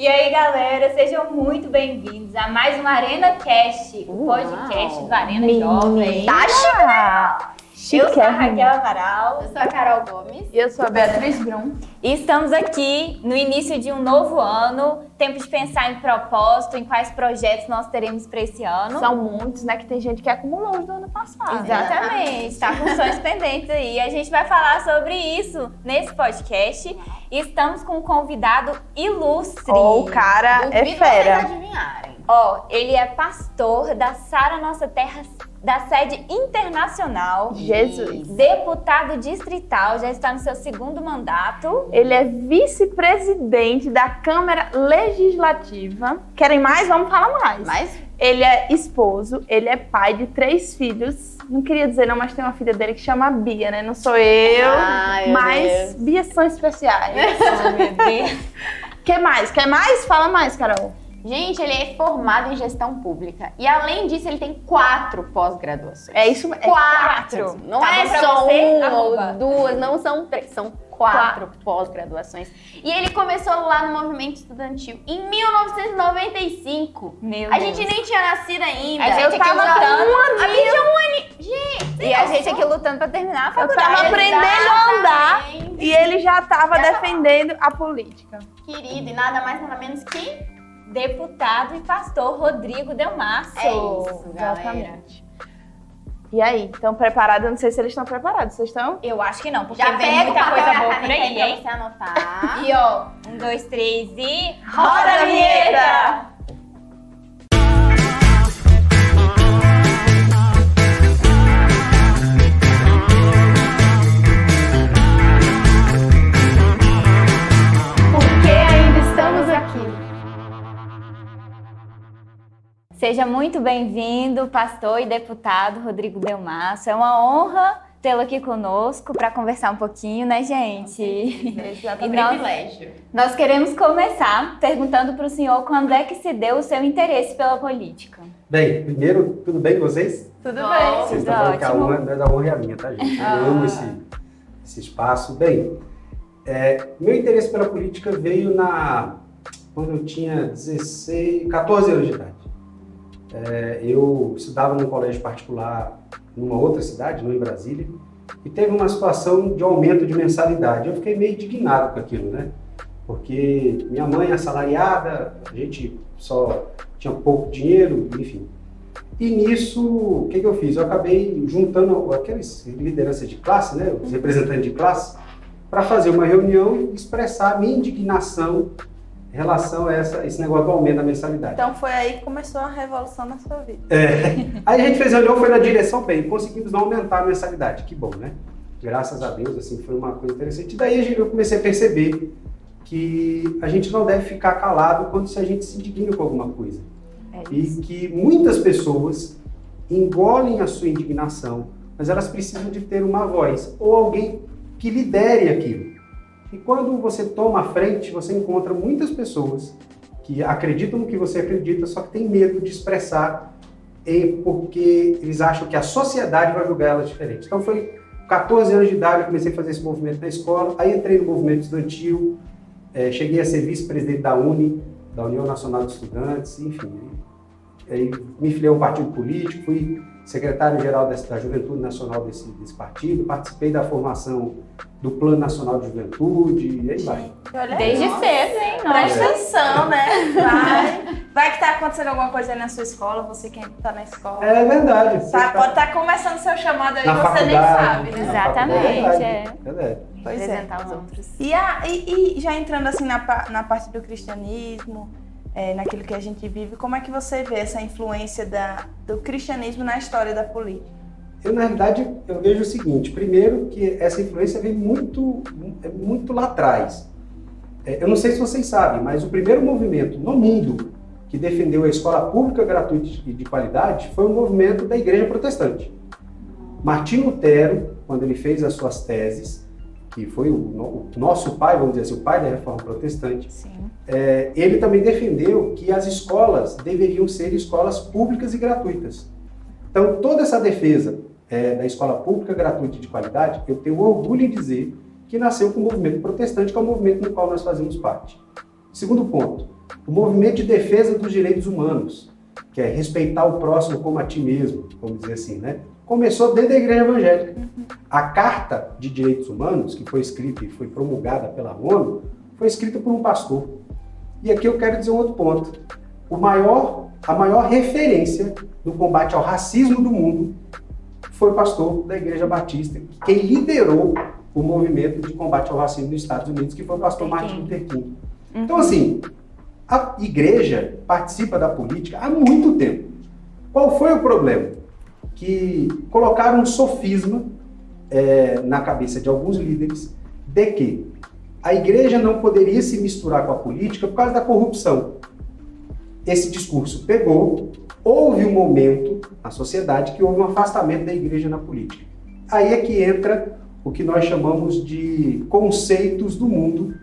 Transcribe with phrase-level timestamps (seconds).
[0.00, 5.46] E aí, galera, sejam muito bem-vindos a mais uma Arena Cast, o podcast do Arena
[5.46, 6.24] Jovem.
[6.24, 6.46] Tá
[7.74, 10.48] chique, Eu sou a Raquel Amaral Eu sou a Carol Gomes.
[10.54, 11.74] E eu sou a Beatriz Brum.
[12.02, 16.84] e estamos aqui no início de um novo ano, tempo de pensar em propósito, em
[16.84, 18.98] quais projetos nós teremos para esse ano.
[18.98, 19.76] São muitos, né?
[19.76, 21.62] Que tem gente que acumulou do ano passado.
[21.62, 24.00] Exatamente, tá com sonhos pendentes aí.
[24.00, 26.98] A gente vai falar sobre isso nesse podcast.
[27.30, 29.70] E estamos com um convidado ilustre.
[29.70, 31.36] Ou o cara é Duvido vocês fera.
[31.40, 32.16] adivinharem.
[32.26, 35.22] Ó, ele é pastor da Sara Nossa Terra,
[35.62, 37.52] da sede internacional.
[37.54, 38.26] Jesus.
[38.28, 41.88] Deputado distrital, já está no seu segundo mandato.
[41.92, 46.18] Ele é vice-presidente da Câmara Legislativa.
[46.34, 46.88] Querem mais?
[46.88, 47.66] Vamos falar mais.
[47.66, 51.38] Mas Ele é esposo, ele é pai de três filhos.
[51.48, 53.82] Não queria dizer não, mas tem uma filha dele que chama Bia, né?
[53.82, 56.02] Não sou eu, Ai, mas Deus.
[56.02, 57.16] Bias são especiais.
[57.60, 58.38] Oh, meu Deus.
[59.04, 59.50] Quer mais?
[59.50, 60.04] Quer mais?
[60.06, 60.92] Fala mais, Carol.
[61.24, 63.52] Gente, ele é formado em gestão pública.
[63.58, 66.16] E além disso, ele tem quatro pós-graduações.
[66.16, 66.64] É isso mesmo.
[66.64, 67.60] quatro!
[67.64, 72.50] Não Tá é só uma ou duas, não são três, são quatro pós-graduações.
[72.84, 77.16] E ele começou lá no movimento estudantil em 1995.
[77.22, 77.76] Meu A Deus.
[77.76, 79.04] gente nem tinha nascido ainda.
[79.04, 80.02] A gente Eu aqui tava lutando.
[80.10, 80.44] um.
[80.44, 81.30] A gente é um aninho.
[81.40, 83.94] Gente, E a gente aqui lutando pra terminar a Eu faculdade.
[83.96, 85.44] tava aprendendo a andar
[85.78, 86.82] e ele já tava Já.
[86.92, 88.38] defendendo a política.
[88.66, 90.59] Querido, e nada mais nada menos que
[90.90, 93.58] Deputado e pastor Rodrigo Delmasso.
[93.58, 94.60] é isso, galera.
[94.60, 95.24] Exatamente.
[96.32, 97.44] E aí, estão preparados?
[97.44, 98.54] Eu não sei se eles estão preparados.
[98.54, 99.00] Vocês estão?
[99.02, 101.48] Eu acho que não, porque Já vem muita coisa a boa por aí, aí pra
[101.48, 101.58] hein?
[101.62, 102.60] você anotar.
[102.64, 104.56] E ó, um, dois, três e.
[104.72, 106.26] Roda a vinheta!
[123.00, 126.90] Seja muito bem-vindo, pastor e deputado Rodrigo Delmasso.
[126.90, 131.02] É uma honra tê-lo aqui conosco para conversar um pouquinho, né, gente?
[131.02, 132.12] Exatamente.
[132.12, 132.90] E nós- Privilégio.
[133.10, 137.34] Nós queremos começar perguntando para o senhor quando é que se deu o seu interesse
[137.34, 138.20] pela política.
[138.50, 140.30] Bem, primeiro, tudo bem com vocês?
[140.42, 140.68] Tudo Bom.
[140.68, 140.96] bem.
[141.06, 141.84] Vocês estão falando que a ótimo.
[141.86, 143.18] honra, mas a honra é a minha, tá, gente?
[143.18, 143.32] Eu Ah.
[143.46, 143.92] amo esse,
[144.62, 145.34] esse espaço.
[145.36, 145.78] Bem,
[146.44, 149.16] é, meu interesse pela política veio na
[149.74, 152.39] quando eu tinha 16, 14 anos de idade.
[153.32, 156.00] É, eu estudava num colégio particular
[156.36, 157.86] numa outra cidade, não em Brasília,
[158.44, 160.88] e teve uma situação de aumento de mensalidade.
[160.88, 162.48] Eu fiquei meio indignado com aquilo, né?
[163.06, 166.66] Porque minha mãe é assalariada, a gente só
[166.98, 168.46] tinha pouco dinheiro, enfim.
[169.18, 170.76] E nisso, o que, que eu fiz?
[170.76, 175.18] Eu acabei juntando aquelas lideranças de classe, né, os representantes de classe,
[175.70, 178.70] para fazer uma reunião e expressar a minha indignação
[179.32, 181.54] relação a essa, esse negócio do aumento da mensalidade.
[181.54, 183.80] Então foi aí que começou a revolução na sua vida.
[184.66, 187.84] Aí a gente fez a reunião, foi na direção bem, conseguimos não aumentar a mensalidade,
[187.84, 188.32] que bom, né?
[188.82, 190.74] Graças a Deus, assim, foi uma coisa interessante.
[190.74, 192.34] E daí eu comecei a perceber
[192.84, 196.48] que a gente não deve ficar calado quando se a gente se indigna com alguma
[196.48, 196.80] coisa.
[197.32, 199.38] É E que muitas pessoas
[199.90, 204.40] engolem a sua indignação, mas elas precisam de ter uma voz ou alguém
[204.78, 205.89] que lidere aquilo.
[206.52, 209.74] E quando você toma a frente, você encontra muitas pessoas
[210.24, 213.50] que acreditam no que você acredita, só que tem medo de expressar
[214.42, 217.46] porque eles acham que a sociedade vai julgar elas diferente.
[217.46, 217.94] Então foi
[218.28, 221.24] 14 anos de idade eu comecei a fazer esse movimento na escola, aí entrei no
[221.24, 222.38] movimento estudantil,
[222.94, 224.82] eh, cheguei a ser vice-presidente da UNE,
[225.14, 226.92] da União Nacional de Estudantes, enfim.
[227.88, 228.10] Aí
[228.40, 233.72] me filiei a um partido político, fui secretário-geral da Juventude Nacional desse, desse partido, participei
[233.72, 234.54] da formação
[235.02, 237.32] do Plano Nacional de Juventude, e aí vai.
[237.76, 238.80] Desde cedo, hein?
[238.82, 240.06] Presta atenção, né?
[240.34, 244.04] Vai, vai que tá acontecendo alguma coisa aí na sua escola, você que tá na
[244.04, 244.44] escola.
[244.44, 245.30] É verdade.
[245.32, 248.20] Tá, pode estar começando seu chamado aí, Na você nem sabe, né?
[248.20, 249.44] Exatamente, faculdade, é.
[249.62, 249.98] verdade.
[250.22, 250.44] Pois é.
[250.44, 251.28] Apresentar os outros.
[251.40, 255.10] E, a- e- e já entrando assim na, na parte do cristianismo,
[255.54, 259.18] é, naquilo que a gente vive, como é que você vê essa influência da, do
[259.18, 261.00] cristianismo na história da política?
[261.42, 265.42] Eu, na realidade, eu vejo o seguinte: primeiro, que essa influência vem muito,
[265.94, 267.08] muito lá atrás.
[267.84, 270.92] É, Eu não sei se vocês sabem, mas o primeiro movimento no mundo
[271.28, 275.90] que defendeu a escola pública gratuita e de qualidade foi o movimento da Igreja Protestante.
[276.82, 279.66] Martim Lutero, quando ele fez as suas teses,
[280.14, 283.70] que foi o, o nosso pai, vamos dizer assim, o pai da reforma protestante, Sim.
[284.06, 289.30] é, ele também defendeu que as escolas deveriam ser escolas públicas e gratuitas.
[289.90, 294.44] Então, toda essa defesa é, da escola pública gratuita e de qualidade, eu tenho orgulho
[294.44, 294.96] em dizer
[295.28, 298.40] que nasceu com o movimento protestante, que é o movimento no qual nós fazemos parte.
[298.92, 299.68] Segundo ponto,
[300.06, 302.30] o movimento de defesa dos direitos humanos,
[302.72, 305.80] que é respeitar o próximo como a ti mesmo, vamos dizer assim, né?
[306.10, 307.54] Começou dentro da igreja evangélica.
[308.10, 312.22] A Carta de Direitos Humanos, que foi escrita e foi promulgada pela ONU,
[312.56, 313.68] foi escrita por um pastor.
[314.42, 315.70] E aqui eu quero dizer um outro ponto.
[316.28, 318.52] O maior, a maior referência
[318.84, 320.56] no combate ao racismo do mundo
[321.30, 324.14] foi o pastor da Igreja Batista, quem liderou
[324.52, 327.84] o movimento de combate ao racismo nos Estados Unidos, que foi o pastor Martin Luther
[327.84, 328.16] King.
[328.52, 329.20] Então, assim,
[329.86, 333.10] a igreja participa da política há muito tempo.
[333.72, 334.79] Qual foi o problema?
[335.34, 337.44] Que colocaram um sofisma
[338.10, 340.14] é, na cabeça de alguns líderes
[340.46, 341.06] de que
[341.62, 345.14] a igreja não poderia se misturar com a política por causa da corrupção.
[346.26, 347.72] Esse discurso pegou,
[348.02, 352.04] houve um momento na sociedade que houve um afastamento da igreja na política.
[352.50, 356.94] Aí é que entra o que nós chamamos de conceitos do mundo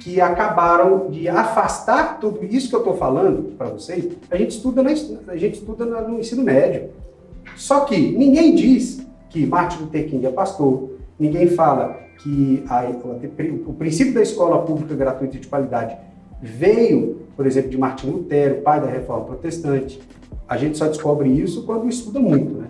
[0.00, 4.08] que acabaram de afastar tudo isso que eu estou falando para vocês.
[4.30, 4.90] A gente estuda, na,
[5.28, 6.90] a gente estuda no ensino médio.
[7.56, 12.84] Só que ninguém diz que Martin Luther King é pastor, ninguém fala que a,
[13.66, 15.96] o princípio da escola pública gratuita de qualidade
[16.40, 20.00] veio, por exemplo, de Martin Lutero, pai da reforma protestante.
[20.48, 22.66] A gente só descobre isso quando estuda muito, né?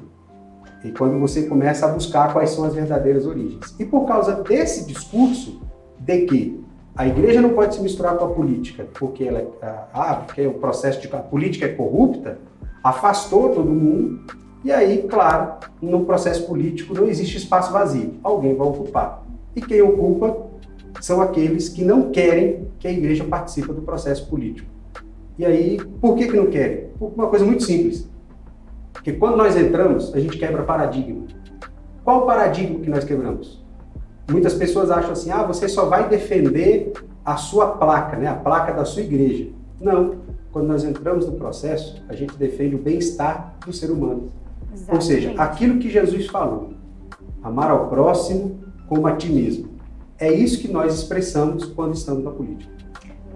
[0.84, 3.75] E quando você começa a buscar quais são as verdadeiras origens.
[3.79, 5.61] E por causa desse discurso
[5.99, 6.62] de que
[6.94, 10.55] a igreja não pode se misturar com a política, porque ela ah, ah, porque o
[10.55, 12.38] processo de a política é corrupta,
[12.82, 14.20] afastou todo mundo.
[14.64, 18.14] E aí, claro, no processo político não existe espaço vazio.
[18.23, 19.25] Alguém vai ocupar.
[19.56, 20.47] E quem ocupa
[21.00, 24.70] são aqueles que não querem que a igreja participe do processo político.
[25.38, 26.88] E aí, por que, que não querem?
[26.99, 28.09] Por uma coisa muito simples.
[28.93, 31.26] Porque quando nós entramos, a gente quebra paradigma.
[32.05, 33.65] Qual o paradigma que nós quebramos?
[34.31, 36.93] Muitas pessoas acham assim, ah, você só vai defender
[37.25, 38.29] a sua placa, né?
[38.29, 39.49] a placa da sua igreja.
[39.81, 40.17] Não.
[40.53, 44.31] Quando nós entramos no processo, a gente defende o bem-estar do ser humano.
[44.72, 44.94] Exatamente.
[44.94, 46.72] Ou seja, aquilo que Jesus falou,
[47.42, 49.72] amar ao próximo como a ti mesmo.
[50.19, 52.72] É isso que nós expressamos quando estamos na política.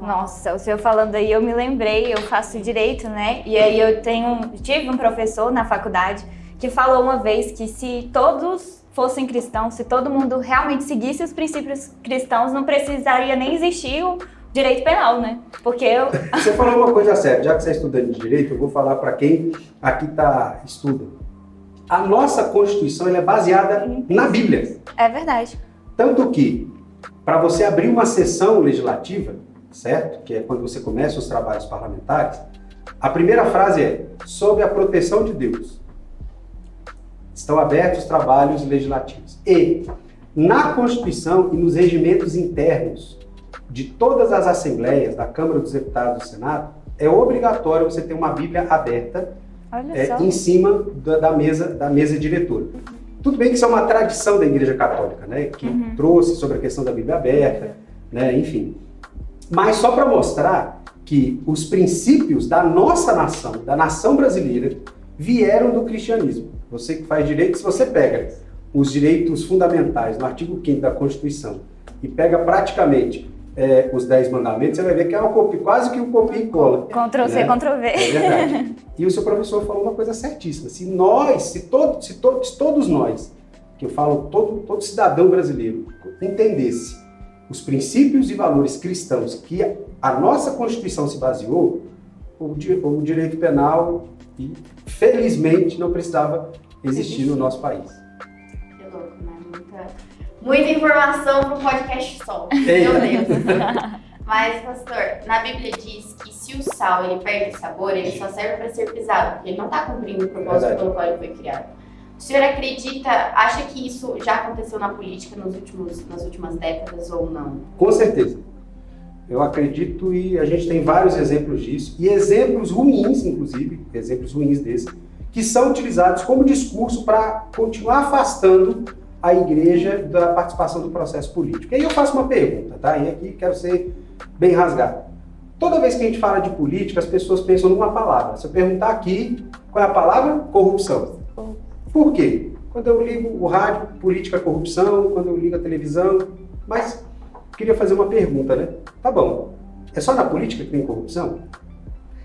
[0.01, 3.43] Nossa, o senhor falando aí, eu me lembrei, eu faço direito, né?
[3.47, 6.25] E aí eu tenho, tive um professor na faculdade
[6.59, 11.33] que falou uma vez que se todos fossem cristãos, se todo mundo realmente seguisse os
[11.33, 14.19] princípios cristãos, não precisaria nem existir o
[14.53, 15.39] direito penal, né?
[15.63, 16.07] Porque eu...
[16.33, 18.97] Você falou uma coisa séria, já que você é estudante de direito, eu vou falar
[18.97, 19.53] para quem
[19.83, 21.16] aqui tá estuda.
[21.89, 24.79] A nossa Constituição é baseada na Bíblia.
[24.97, 25.59] É verdade.
[25.97, 26.73] Tanto que,
[27.25, 29.37] para você abrir uma sessão legislativa,
[29.71, 30.25] certo?
[30.25, 32.41] Que é quando você começa os trabalhos parlamentares,
[33.01, 35.81] a primeira frase é: sob a proteção de Deus
[37.33, 39.39] estão abertos trabalhos legislativos.
[39.47, 39.87] E
[40.35, 43.19] na Constituição e nos regimentos internos
[43.71, 48.15] de todas as assembleias da Câmara dos Deputados e do Senado, é obrigatório você ter
[48.15, 49.37] uma Bíblia aberta
[49.95, 52.67] é, em cima da, da, mesa da mesa diretora.
[53.23, 55.97] Tudo bem que isso é uma tradição da Igreja Católica, né, que uhum.
[55.97, 57.77] trouxe sobre a questão da Bíblia aberta,
[58.11, 58.77] né, enfim.
[59.51, 64.77] Mas só para mostrar que os princípios da nossa nação, da nação brasileira,
[65.19, 66.51] vieram do cristianismo.
[66.71, 68.35] Você que faz direito, se você pega
[68.75, 71.61] os direitos fundamentais no artigo 5 da Constituição
[72.03, 75.91] e pega praticamente é, os 10 mandamentos, você vai ver que é uma copia, quase
[75.91, 76.87] que um copia e cola.
[76.87, 77.57] Ctrl C, né?
[77.57, 77.87] Ctrl V.
[77.87, 78.77] É verdade.
[78.99, 80.69] E o seu professor falou uma coisa certíssima.
[80.69, 83.33] Se nós, se, todo, se, to, se todos nós,
[83.79, 85.87] que eu falo todo, todo cidadão brasileiro,
[86.21, 86.97] entendesse
[87.49, 89.63] os princípios e valores cristãos que
[90.03, 91.83] a nossa Constituição se baseou,
[92.39, 94.09] o, o direito penal
[94.85, 96.53] felizmente não precisava
[96.85, 98.06] existir no nosso país.
[100.47, 102.49] Muita informação para um podcast só.
[102.55, 103.29] Meu Deus.
[104.25, 108.57] Mas, pastor, na Bíblia diz que se o sal ele perde sabor, ele só serve
[108.57, 111.67] para ser pisado, porque ele não está cumprindo o propósito pelo qual ele foi criado.
[112.19, 117.11] O senhor acredita, acha que isso já aconteceu na política nos últimos, nas últimas décadas
[117.11, 117.61] ou não?
[117.77, 118.39] Com certeza.
[119.29, 124.61] Eu acredito e a gente tem vários exemplos disso, e exemplos ruins, inclusive, exemplos ruins
[124.61, 124.89] desses,
[125.31, 128.85] que são utilizados como discurso para continuar afastando
[129.27, 131.75] a igreja da participação do processo político.
[131.75, 132.97] E aí eu faço uma pergunta, tá?
[132.97, 133.93] E aqui quero ser
[134.39, 135.01] bem rasgado.
[135.59, 138.37] Toda vez que a gente fala de política, as pessoas pensam numa palavra.
[138.37, 140.45] Se eu perguntar aqui, qual é a palavra?
[140.53, 141.17] Corrupção.
[141.93, 142.53] Por quê?
[142.73, 146.19] Quando eu ligo o rádio, política, corrupção, quando eu ligo a televisão,
[146.65, 147.05] mas
[147.57, 148.69] queria fazer uma pergunta, né?
[149.03, 149.55] Tá bom,
[149.93, 151.41] é só na política que tem corrupção?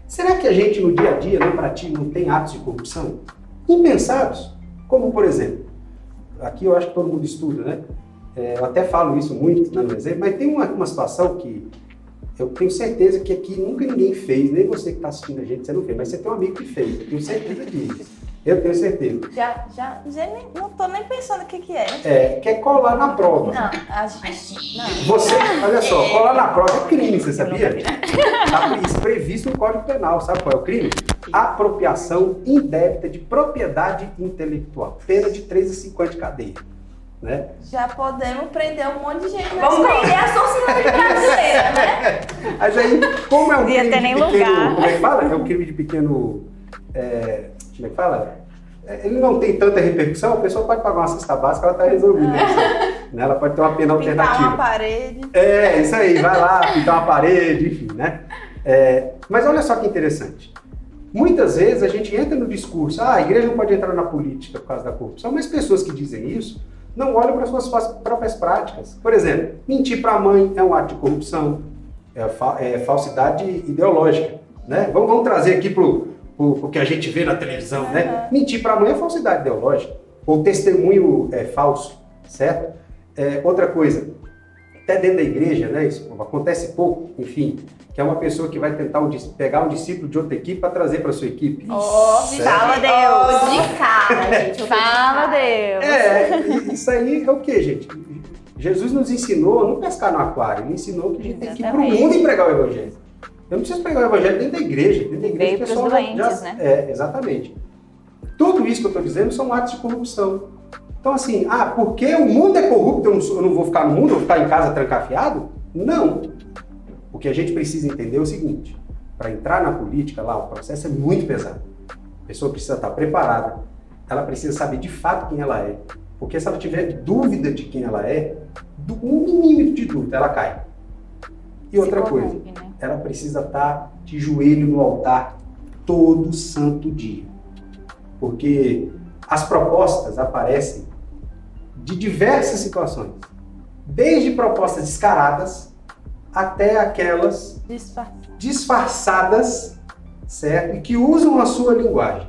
[0.08, 3.22] Será que a gente no dia a dia não pratica, não tem atos de corrupção?
[3.68, 4.56] Impensados.
[4.88, 5.71] Como, por exemplo,
[6.42, 7.82] aqui eu acho que todo mundo estuda, né?
[8.36, 11.68] É, eu até falo isso muito né, no exemplo, mas tem uma, uma situação que
[12.40, 15.66] eu tenho certeza que aqui nunca ninguém fez, nem você que está assistindo a gente,
[15.66, 18.22] você não fez, mas você tem um amigo que fez, eu tenho certeza disso.
[18.44, 19.20] Eu tenho certeza.
[19.34, 21.86] Já, já, já nem, não tô nem pensando o que, que é.
[22.04, 23.54] É, quer colar na prova.
[23.54, 24.78] Não, a gente.
[24.78, 24.88] Não.
[25.06, 27.78] Você, olha só, colar na prova é crime, você sabia?
[27.78, 30.20] Está isso previsto no Código Penal.
[30.22, 30.90] Sabe qual é o crime?
[31.32, 35.00] Apropriação indébita de propriedade intelectual.
[35.06, 36.54] Pena de 3 a 5 anos de cadeia.
[37.22, 37.50] Né?
[37.70, 39.54] Já podemos prender um monte de gente.
[39.56, 42.22] Vamos prender a sociedade brasileira, né?
[42.58, 43.00] Mas aí,
[43.30, 44.26] como é um crime de pequeno...
[44.26, 44.76] lugar.
[44.76, 45.24] Como é que fala?
[45.24, 46.44] É um crime de pequeno...
[46.96, 47.44] é,
[47.76, 48.36] como é que fala?
[48.88, 51.86] É, Ele não tem tanta repercussão, a pessoa pode pagar uma cesta básica, ela está
[51.88, 52.28] resolvida.
[53.14, 53.22] Né?
[53.24, 54.58] Ela pode ter uma pena Pintar uma alternativa.
[54.58, 55.22] parede.
[55.34, 58.22] É, isso aí, vai lá, pintar uma parede, enfim, né?
[58.66, 60.52] É, mas olha só que interessante.
[61.14, 64.60] Muitas vezes a gente entra no discurso, ah, a igreja não pode entrar na política
[64.60, 66.62] por causa da corrupção, mas pessoas que dizem isso
[66.96, 67.68] não olham para suas
[68.04, 68.98] próprias práticas.
[69.02, 71.62] Por exemplo, mentir para a mãe é um ato de corrupção,
[72.16, 74.90] é, fa- é falsidade ideológica, né?
[74.94, 78.28] Vamos, vamos trazer aqui para o que a gente vê na televisão, né?
[78.32, 79.94] Mentir para a mãe é falsidade ideológica,
[80.26, 82.74] ou testemunho é, falso, certo?
[83.18, 84.10] É, outra coisa,
[84.84, 85.86] até dentro da igreja, né?
[85.88, 87.60] Isso acontece pouco, enfim,
[87.94, 89.02] que é uma pessoa que vai tentar
[89.38, 91.66] pegar um discípulo de outra equipe para trazer para sua equipe.
[91.70, 92.44] Ó, Certo?
[92.44, 93.52] Fala, Deus.
[93.52, 94.64] De cara, gente.
[94.68, 95.28] Fala.
[95.28, 95.84] Deus.
[95.84, 97.88] É, isso aí é o que, gente?
[98.58, 101.64] Jesus nos ensinou a não pescar no aquário, ele ensinou que a gente tem que
[101.64, 102.94] ir para o mundo e pregar o evangelho.
[103.50, 105.00] Eu não preciso pregar o evangelho dentro da igreja.
[105.04, 106.56] Dentro da igreja Veio o pessoal doentes, né?
[106.60, 107.56] É, exatamente.
[108.38, 110.44] Tudo isso que eu estou dizendo são atos de corrupção.
[111.00, 113.86] Então, assim, ah, porque o mundo é corrupto, eu não, sou- eu não vou ficar
[113.88, 115.50] no mundo, eu vou ficar em casa trancafiado?
[115.74, 116.22] Não.
[117.22, 118.76] Que a gente precisa entender é o seguinte:
[119.18, 121.62] para entrar na política lá, o processo é muito pesado.
[122.24, 123.60] A pessoa precisa estar preparada,
[124.10, 125.78] ela precisa saber de fato quem ela é.
[126.20, 128.36] Porque se ela tiver dúvida de quem ela é,
[129.02, 130.64] um milímetro de dúvida, ela cai.
[131.72, 132.54] E outra coisa, né?
[132.80, 135.38] ela precisa estar de joelho no altar
[135.86, 137.24] todo santo dia.
[138.20, 138.90] Porque
[139.28, 140.86] as propostas aparecem
[141.78, 143.12] de diversas situações,
[143.86, 145.71] desde propostas descaradas
[146.34, 148.12] até aquelas disfarça.
[148.38, 149.80] disfarçadas,
[150.28, 150.78] certo?
[150.78, 152.28] E que usam a sua linguagem,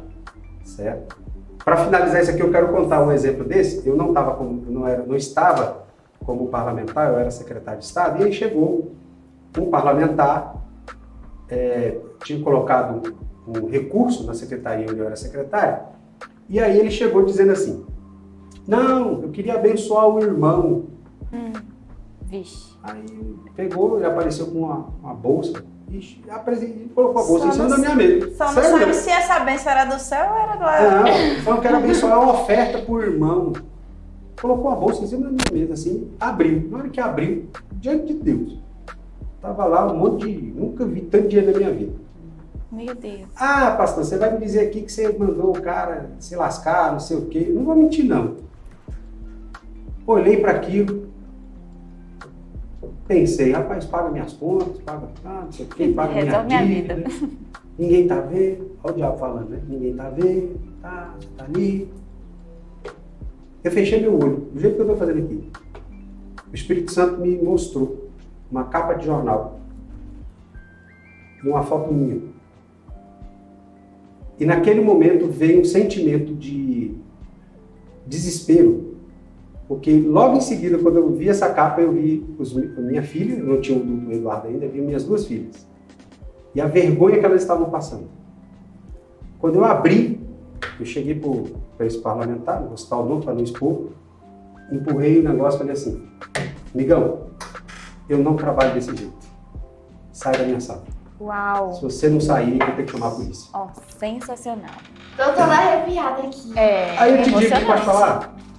[0.65, 1.17] certo?
[1.65, 3.87] Para finalizar isso aqui, eu quero contar um exemplo desse.
[3.87, 5.85] Eu não estava como, não era, não estava
[6.25, 8.93] como parlamentar, eu era secretário de Estado, e aí chegou
[9.57, 10.57] um parlamentar,
[11.49, 13.17] é, tinha colocado
[13.47, 15.85] um recurso na secretaria onde eu era secretário,
[16.49, 17.85] e aí ele chegou dizendo assim:
[18.67, 20.85] Não, eu queria abençoar o irmão.
[22.33, 22.73] Vixe.
[22.83, 23.05] Aí
[23.55, 25.63] pegou e apareceu com uma, uma bolsa.
[25.91, 28.35] Ixi, apresen- colocou a bolsa Só em cima da minha mesa.
[28.35, 31.05] Só não sabe se essa benção era do céu ou era do lado.
[31.05, 33.53] Não, falou que era abençoar uma oferta por irmão.
[34.41, 36.67] Colocou a bolsa em cima da minha mesa, assim, abriu.
[36.71, 38.59] Na hora que abriu, diante de Deus,
[39.43, 40.33] tava lá um monte de.
[40.59, 41.93] Nunca vi tanto dinheiro na minha vida.
[42.73, 43.27] Meu Deus.
[43.37, 46.99] Ah, pastor, você vai me dizer aqui que você mandou o cara se lascar, não
[47.01, 47.53] sei o quê.
[47.55, 48.37] Não vou mentir, não.
[50.07, 51.12] Olhei para aquilo,
[53.07, 56.67] pensei, rapaz, paga minhas contas, paga, ah, não sei o quê, paga minha Resolve minha
[56.67, 56.95] dívida.
[56.95, 57.11] vida.
[57.79, 58.71] Ninguém tá vendo.
[58.85, 59.63] Olha o diabo falando, né?
[59.69, 61.89] Ninguém tá vendo, tá, você tá ali.
[63.65, 65.51] Eu fechei meu olho, do jeito que eu tô fazendo aqui.
[66.51, 68.11] O Espírito Santo me mostrou
[68.51, 69.63] uma capa de jornal
[71.45, 72.21] uma foto minha.
[74.39, 76.95] E naquele momento veio um sentimento de
[78.07, 78.92] desespero,
[79.73, 83.39] porque logo em seguida, quando eu vi essa capa, eu vi os, a minha filha,
[83.39, 85.67] eu não tinha o do do Eduardo ainda, eu vi minhas duas filhas.
[86.55, 88.05] E a vergonha que elas estavam passando.
[89.39, 90.21] Quando eu abri,
[90.79, 91.19] eu cheguei
[91.75, 93.93] para esse parlamentar, no hospital novo, para não expor,
[94.71, 96.07] empurrei o negócio e falei assim,
[96.75, 97.29] amigão,
[98.11, 99.27] eu não trabalho desse jeito.
[100.13, 100.85] Sai da minha sala.
[101.19, 101.73] Uau.
[101.73, 103.49] Se você não sair, eu vou ter que chamar a polícia.
[103.55, 104.77] Ó, sensacional.
[105.17, 106.59] Tô toda arrepiada aqui.
[106.59, 106.99] É.
[106.99, 108.52] Aí eu te digo, pode falar?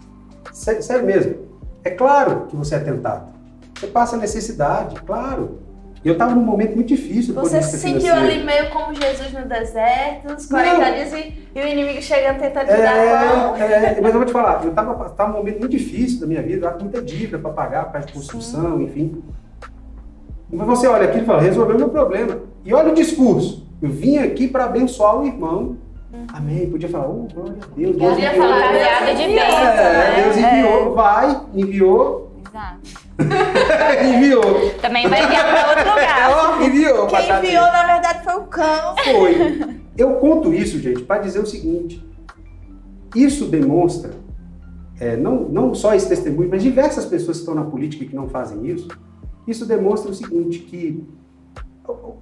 [0.64, 1.36] Sé- Sério mesmo.
[1.84, 3.34] É claro que você é tentado.
[3.78, 5.60] Você passa necessidade, claro.
[6.04, 7.34] E eu estava num momento muito difícil.
[7.34, 10.94] Você se sentiu ali meio como Jesus no deserto, os 40 Não.
[10.94, 13.56] dias e, e o inimigo chegando tentando te dar a mão.
[13.56, 13.62] É,
[13.98, 16.42] é, mas eu vou te falar, eu estava tava num momento muito difícil da minha
[16.42, 19.24] vida, com muita dívida para pagar, de construção, enfim.
[20.52, 22.40] Mas você olha aqui e fala, resolveu meu problema.
[22.66, 23.66] E olha o discurso.
[23.82, 25.78] Eu vim aqui para abençoar o irmão.
[26.34, 26.70] Amém.
[26.70, 27.96] Podia falar, oh, glória a Deus.
[27.98, 28.48] Deus Podia enviou.
[28.48, 30.24] falar, Piada de bênção, É, né?
[30.24, 32.80] Deus enviou, vai, enviou, Exato.
[34.16, 34.70] enviou.
[34.82, 36.30] Também vai enviar pra outro lugar.
[36.60, 37.08] Ó, enviou.
[37.08, 38.96] Quem enviou, na verdade, foi o cão.
[39.04, 39.82] Foi.
[39.98, 42.04] Eu conto isso, gente, para dizer o seguinte:
[43.16, 44.12] isso demonstra,
[45.00, 48.16] é, não, não só esse testemunho, mas diversas pessoas que estão na política e que
[48.16, 48.88] não fazem isso,
[49.48, 51.04] isso demonstra o seguinte: que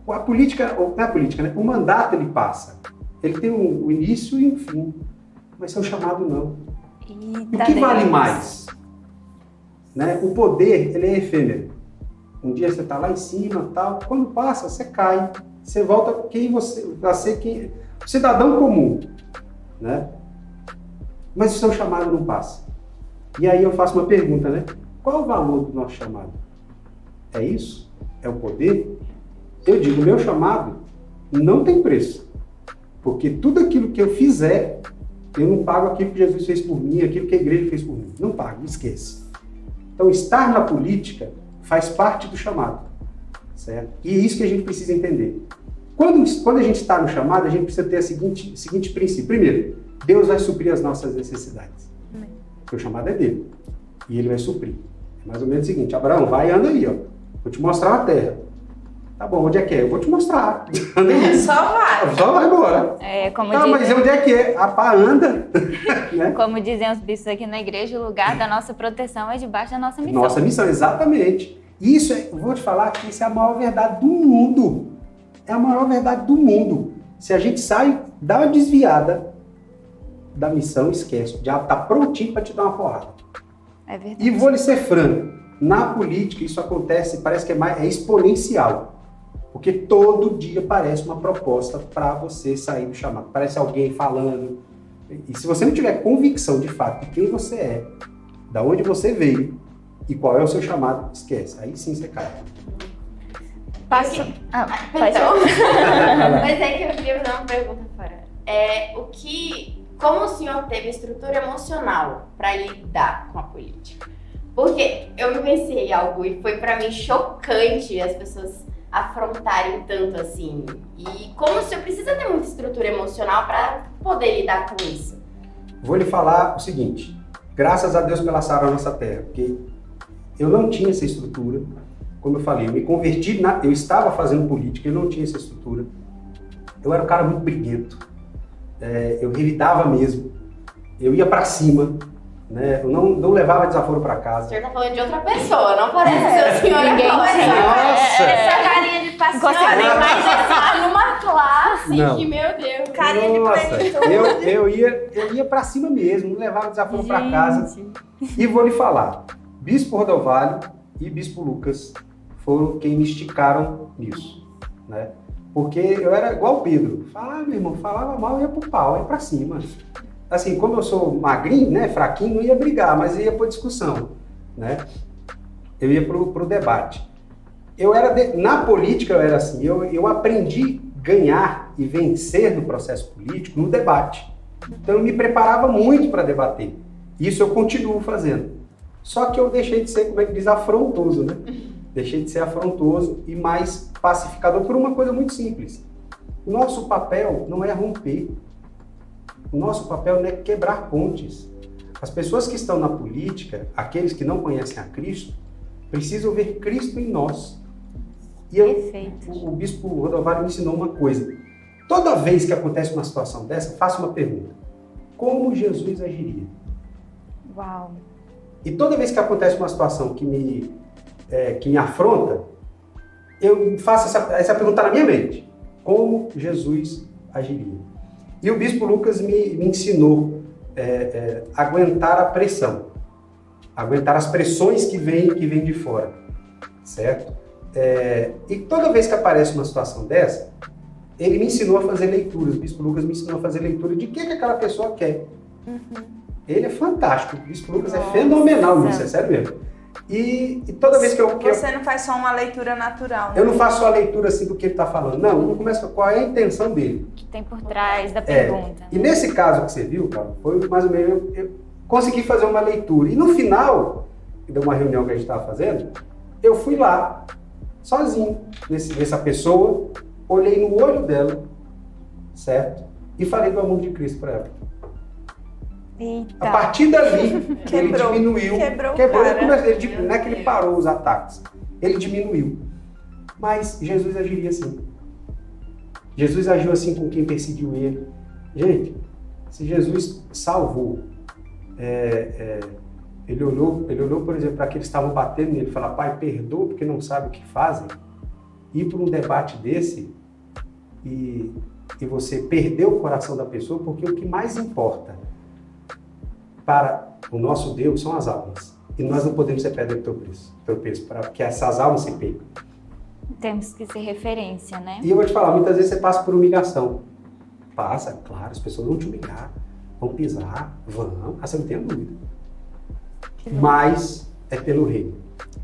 [0.07, 1.53] a política, não é a política, né?
[1.55, 2.79] O mandato ele passa.
[3.23, 4.93] Ele tem um, início e um fim.
[5.59, 6.55] Mas seu chamado não.
[7.07, 8.11] Eita E o que vale Deus.
[8.11, 8.67] mais?
[9.95, 10.19] Né?
[10.23, 11.71] O poder, ele é efêmero.
[12.43, 13.99] Um dia você está lá em cima, tal.
[14.07, 15.31] Quando passa, você cai.
[15.63, 17.71] Você volta quem você, a ser quem,
[18.07, 18.99] cidadão comum,
[19.79, 20.09] né?
[21.35, 22.65] Mas o seu chamado não passa.
[23.39, 24.65] E aí eu faço uma pergunta, né?
[25.03, 26.33] Qual é o valor do nosso chamado?
[27.33, 27.91] É isso?
[28.21, 28.99] É o poder?
[29.65, 30.77] Eu digo, meu chamado
[31.31, 32.30] não tem preço.
[33.01, 34.81] Porque tudo aquilo que eu fizer,
[35.37, 37.97] eu não pago aquilo que Jesus fez por mim, aquilo que a igreja fez por
[37.97, 38.13] mim.
[38.19, 39.29] Não pago, esqueça.
[39.93, 41.31] Então, estar na política
[41.61, 42.89] faz parte do chamado.
[43.55, 43.89] Certo?
[44.03, 45.41] E é isso que a gente precisa entender.
[45.95, 49.27] Quando, quando a gente está no chamado, a gente precisa ter o seguinte, seguinte princípio.
[49.27, 51.89] Primeiro, Deus vai suprir as nossas necessidades.
[52.61, 53.45] Porque o chamado é dele.
[54.09, 54.73] E ele vai suprir.
[55.23, 56.93] É mais ou menos o seguinte: Abraão, vai e anda aí, ó.
[57.43, 58.37] Vou te mostrar a terra.
[59.21, 59.83] Tá bom, onde é que é?
[59.83, 60.65] Eu vou te mostrar.
[61.45, 62.15] Só vai.
[62.15, 62.95] Só vai embora.
[62.99, 64.57] É, como, Tá, mas dizem, onde é que é?
[64.57, 65.47] A pá anda.
[66.11, 66.31] né?
[66.31, 69.77] como dizem os bispos aqui na igreja, o lugar da nossa proteção é debaixo da
[69.77, 70.23] nossa missão.
[70.23, 71.55] Nossa missão, exatamente.
[71.79, 74.87] Isso, é, eu vou te falar que isso é a maior verdade do mundo.
[75.45, 76.95] É a maior verdade do mundo.
[77.19, 79.35] Se a gente sai, dá uma desviada
[80.35, 81.35] da missão, esquece.
[81.35, 83.09] O diabo tá prontinho para te dar uma porrada.
[83.85, 84.27] É verdade.
[84.27, 88.90] E vou lhe ser franco, na política isso acontece, parece que é, mais, é exponencial.
[89.51, 93.29] Porque todo dia parece uma proposta para você sair do chamado.
[93.33, 94.59] Parece alguém falando.
[95.27, 97.83] E se você não tiver convicção de fato de quem você é,
[98.49, 99.59] da onde você veio
[100.07, 101.57] e qual é o seu chamado, esquece.
[101.59, 102.31] Aí sim você cai.
[103.89, 104.25] Passo...
[104.53, 105.11] Ah, falar.
[106.41, 108.23] Mas é que eu queria fazer uma pergunta fora.
[108.45, 114.09] É, o que, como o senhor teve estrutura emocional para lidar com a política?
[114.55, 120.65] Porque eu vivenciei algo e foi para mim chocante as pessoas afrontarem tanto assim.
[120.97, 125.21] E como o senhor precisa ter muita estrutura emocional para poder lidar com isso?
[125.83, 127.17] Vou lhe falar o seguinte:
[127.55, 129.55] graças a Deus pela Sara nossa terra, porque
[130.37, 131.61] eu não tinha essa estrutura.
[132.19, 135.37] Como eu falei, eu me converti, na, eu estava fazendo política, eu não tinha essa
[135.37, 135.85] estrutura.
[136.83, 137.97] Eu era um cara muito briguento,
[138.79, 140.31] é, eu revidava mesmo,
[140.99, 141.97] eu ia para cima,
[142.49, 142.81] né?
[142.83, 144.49] eu não, não levava desaforo para O casa.
[144.49, 147.17] senhor tá falando de outra pessoa, não parece ser o senhor Ninguém tinha.
[147.17, 148.23] Nossa!
[148.23, 148.80] Essa carinha
[149.21, 152.17] mas numa classe Não.
[152.17, 152.89] que, meu Deus.
[152.93, 154.13] Carinha de Nossa, plenitude.
[154.13, 157.79] eu, eu ia, eu ia para cima mesmo, não levava desaforo para casa.
[158.37, 159.25] E vou lhe falar,
[159.61, 160.59] Bispo Rodovalho
[160.99, 161.93] e Bispo Lucas
[162.37, 164.47] foram quem me esticaram nisso,
[164.89, 165.09] né?
[165.53, 169.03] Porque eu era igual o Pedro, falava, meu irmão, falava mal, ia pro pau, ia
[169.03, 169.59] pra cima.
[170.29, 174.11] Assim, como eu sou magrinho, né, fraquinho, não ia brigar, mas ia pra discussão,
[174.57, 174.77] né?
[175.79, 177.10] Eu ia pro, pro debate.
[177.81, 182.61] Eu era, de- na política eu era assim, eu, eu aprendi ganhar e vencer no
[182.61, 184.31] processo político no debate.
[184.69, 186.75] Então eu me preparava muito para debater.
[187.19, 188.51] Isso eu continuo fazendo.
[189.01, 191.35] Só que eu deixei de ser, como é que diz, afrontoso, né?
[191.91, 195.83] Deixei de ser afrontoso e mais pacificador por uma coisa muito simples.
[196.45, 198.29] O nosso papel não é romper.
[199.51, 201.49] O nosso papel não é quebrar pontes.
[202.01, 205.33] As pessoas que estão na política, aqueles que não conhecem a Cristo,
[205.89, 207.60] precisam ver Cristo em nós.
[208.51, 209.31] E eu, Perfeito.
[209.31, 211.33] o, o bispo Rodovalho me ensinou uma coisa.
[211.87, 214.55] Toda vez que acontece uma situação dessa, faça uma pergunta.
[215.17, 216.43] Como Jesus agiria?
[217.55, 217.91] Uau.
[218.63, 220.71] E toda vez que acontece uma situação que me,
[221.29, 222.43] é, que me afronta,
[223.41, 225.49] eu faço essa, essa pergunta na minha mente.
[225.83, 227.79] Como Jesus agiria?
[228.41, 230.41] E o bispo Lucas me, me ensinou
[230.75, 232.87] é, é, a aguentar a pressão,
[233.75, 236.13] aguentar as pressões que vêm que vêm de fora,
[236.83, 237.33] certo?
[237.75, 240.49] É, e toda vez que aparece uma situação dessa,
[241.19, 242.55] ele me ensinou a fazer leituras.
[242.55, 245.25] O bispo Lucas me ensinou a fazer leitura de o que, que aquela pessoa quer.
[246.47, 247.37] Ele é fantástico.
[247.37, 248.11] O bispo Lucas é Nossa.
[248.11, 249.55] fenomenal nisso, é sério mesmo.
[250.09, 253.29] E, e toda vez que eu, que eu, Você não faz só uma leitura natural.
[253.29, 253.39] né?
[253.39, 255.85] eu não faço só a leitura assim do que ele está falando, não, eu começo
[255.87, 257.05] com qual é a intenção dele.
[257.09, 258.83] O que tem por trás da É, pergunta?
[258.91, 261.51] E nesse caso que você viu, cara, foi mais ou menos, eu, eu
[261.87, 263.09] consegui fazer uma leitura.
[263.09, 264.07] E no final
[264.47, 265.89] de uma reunião que a gente estava fazendo,
[266.41, 267.25] eu fui lá,
[267.83, 268.39] sozinho,
[268.69, 269.91] nesse, nessa pessoa,
[270.27, 271.43] olhei no olho dela,
[272.33, 272.83] certo?
[273.17, 274.51] E falei do amor de Cristo para ela.
[275.99, 276.37] A Eita.
[276.39, 278.11] partir dali, ele Quebrou.
[278.11, 278.57] diminuiu.
[278.57, 281.43] Quebrou o ele, ele não é que ele parou os ataques,
[281.81, 282.59] ele diminuiu.
[283.39, 284.79] Mas Jesus agiria assim.
[286.15, 288.07] Jesus agiu assim com quem perseguiu ele.
[288.55, 288.95] Gente,
[289.49, 290.99] se Jesus salvou,
[291.77, 291.87] é,
[292.37, 292.59] é,
[293.27, 296.17] ele, olhou, ele olhou, por exemplo, para aqueles que estavam batendo nele e falou: Pai,
[296.17, 297.87] perdoa porque não sabe o que fazem.
[298.73, 300.13] ir para um debate desse
[301.05, 301.51] e,
[301.99, 305.15] e você perder o coração da pessoa, porque o que mais importa
[306.65, 308.77] para o nosso Deus são as almas.
[308.97, 312.45] E nós não podemos ser pedra de tropeço, para que essas almas se percam.
[313.39, 314.99] Temos que ser referência, né?
[315.01, 317.01] E eu vou te falar, muitas vezes você passa por humilhação.
[317.75, 319.51] Passa, claro, as pessoas vão te humilhar,
[319.99, 322.13] vão pisar, vão, ah, você não tem dúvida.
[323.49, 325.15] Mas é pelo reino.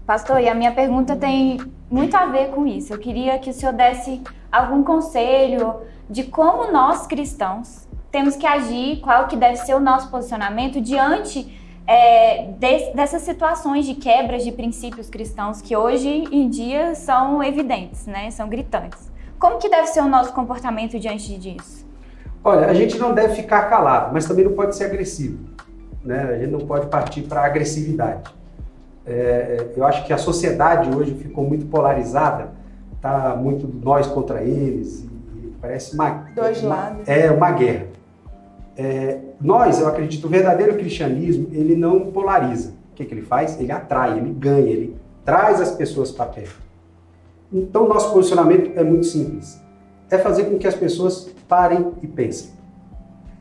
[0.05, 1.59] Pastor, e a minha pergunta tem
[1.91, 2.93] muito a ver com isso.
[2.93, 5.75] Eu queria que o senhor desse algum conselho
[6.09, 11.57] de como nós cristãos temos que agir, qual que deve ser o nosso posicionamento diante
[11.85, 18.05] é, de, dessas situações de quebras de princípios cristãos que hoje em dia são evidentes,
[18.05, 18.31] né?
[18.31, 19.11] São gritantes.
[19.39, 21.85] Como que deve ser o nosso comportamento diante disso?
[22.43, 25.37] Olha, a gente não deve ficar calado, mas também não pode ser agressivo.
[26.03, 26.21] Né?
[26.21, 28.23] A gente não pode partir para a agressividade.
[29.05, 32.49] É, eu acho que a sociedade hoje ficou muito polarizada,
[33.01, 35.07] tá muito nós contra eles,
[35.62, 37.07] parece uma dois uma, lados.
[37.07, 37.88] É uma guerra.
[38.75, 42.73] É, nós, eu acredito, o verdadeiro cristianismo ele não polariza.
[42.91, 43.60] O que, que ele faz?
[43.60, 46.67] Ele atrai, ele ganha, ele traz as pessoas para perto.
[47.51, 49.62] Então, nosso posicionamento é muito simples.
[50.10, 52.56] É fazer com que as pessoas parem e pensem.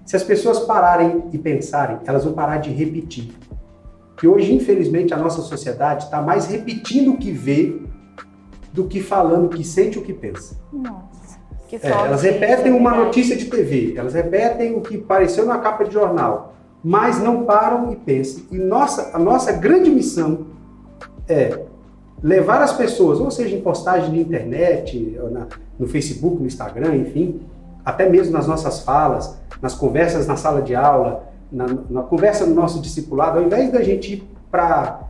[0.06, 3.32] Se as pessoas pararem e pensarem, elas vão parar de repetir.
[4.16, 7.82] Que hoje, infelizmente, a nossa sociedade está mais repetindo o que vê
[8.72, 10.56] do que falando o que sente o que pensa.
[10.72, 15.58] Nossa, que é, Elas repetem uma notícia de TV, elas repetem o que apareceu na
[15.58, 18.44] capa de jornal, mas não param e pensam.
[18.52, 20.46] E nossa, a nossa grande missão
[21.28, 21.64] é
[22.22, 27.40] levar as pessoas, ou seja, em postagem na internet, na, no Facebook, no Instagram, enfim,
[27.86, 32.52] até mesmo nas nossas falas, nas conversas na sala de aula, na, na conversa no
[32.52, 35.02] nosso discipulado, ao invés da gente ir para,